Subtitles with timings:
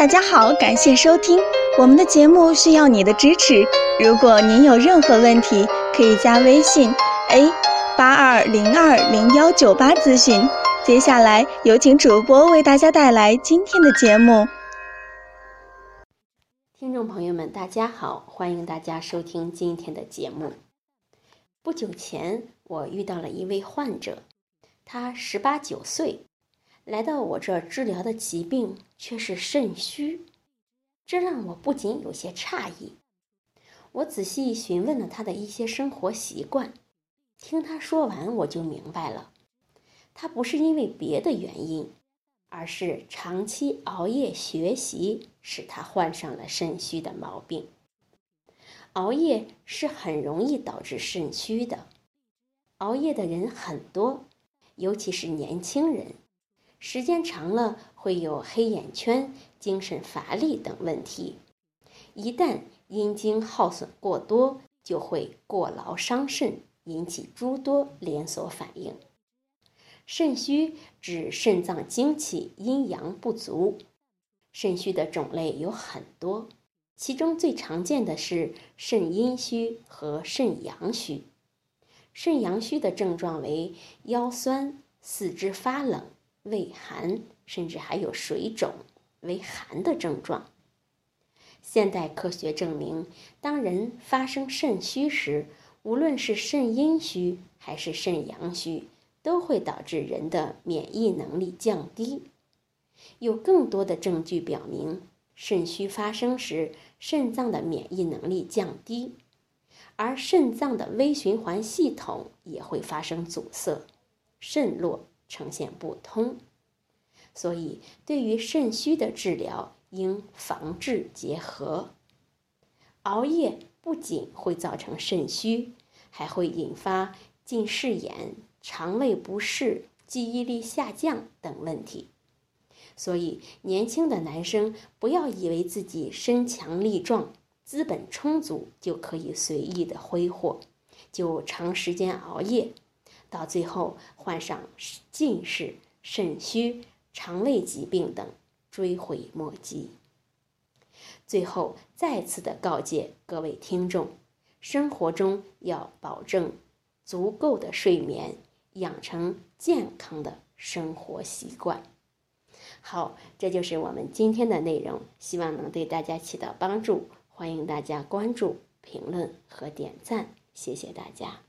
[0.00, 1.38] 大家好，感谢收听
[1.78, 3.62] 我们的节目，需要你的支持。
[4.02, 6.90] 如果您有任何问题，可以加微信
[7.28, 7.52] a
[7.98, 10.40] 八二零二零幺九八咨询。
[10.86, 14.48] 接下来有请主播为大家带来今天的节目。
[16.78, 20.54] 听众朋友们，大家好，欢迎大家收听今天的节目。
[21.62, 24.22] 不久前，我遇到了一位患者，
[24.86, 26.24] 他十八九岁。
[26.84, 30.26] 来到我这治疗的疾病却是肾虚，
[31.06, 32.94] 这让我不仅有些诧异。
[33.92, 36.72] 我仔细询问了他的一些生活习惯，
[37.38, 39.32] 听他说完，我就明白了，
[40.14, 41.92] 他不是因为别的原因，
[42.48, 47.68] 而是长期熬夜学习使他患上了肾虚的毛病。
[48.94, 51.86] 熬夜是很容易导致肾虚的，
[52.78, 54.24] 熬夜的人很多，
[54.76, 56.14] 尤其是年轻人。
[56.80, 61.36] 时间长了会有黑眼圈、精神乏力等问题。
[62.14, 68.96] 一旦阴经耗损过多，就会过劳伤肾，引起诸多连锁反应。
[70.06, 73.76] 肾虚指肾脏精气阴阳不足。
[74.50, 76.48] 肾虚的种类有很多，
[76.96, 81.24] 其中最常见的是肾阴虚和肾阳虚。
[82.14, 86.06] 肾阳虚的症状为腰酸、四肢发冷。
[86.42, 88.72] 畏寒，甚至还有水肿、
[89.20, 90.50] 为寒的症状。
[91.60, 93.06] 现代科学证明，
[93.40, 95.46] 当人发生肾虚时，
[95.82, 98.88] 无论是肾阴虚还是肾阳虚，
[99.22, 102.22] 都会导致人的免疫能力降低。
[103.18, 105.02] 有更多的证据表明，
[105.34, 109.16] 肾虚发生时，肾脏的免疫能力降低，
[109.96, 113.86] 而肾脏的微循环系统也会发生阻塞，
[114.40, 115.09] 肾络。
[115.30, 116.36] 呈现不通，
[117.34, 121.94] 所以对于肾虚的治疗应防治结合。
[123.04, 125.72] 熬夜不仅会造成肾虚，
[126.10, 127.14] 还会引发
[127.46, 132.08] 近视眼、肠胃不适、记忆力下降等问题。
[132.96, 137.32] 所以，年轻的男生不要以为自己身强力壮、
[137.64, 140.60] 资本充足就可以随意的挥霍，
[141.10, 142.74] 就长时间熬夜。
[143.30, 144.60] 到最后患上
[145.10, 148.26] 近视、肾虚、肠胃疾病等，
[148.70, 149.90] 追悔莫及。
[151.26, 154.08] 最后再次的告诫各位听众：
[154.60, 156.52] 生活中要保证
[157.04, 158.36] 足够的睡眠，
[158.74, 161.82] 养成健康的生活习惯。
[162.82, 167.08] 好，这就是我们今天的内容，希望能对大家起到帮助。
[167.28, 171.40] 欢迎大家关注、评论和点赞，谢谢大家。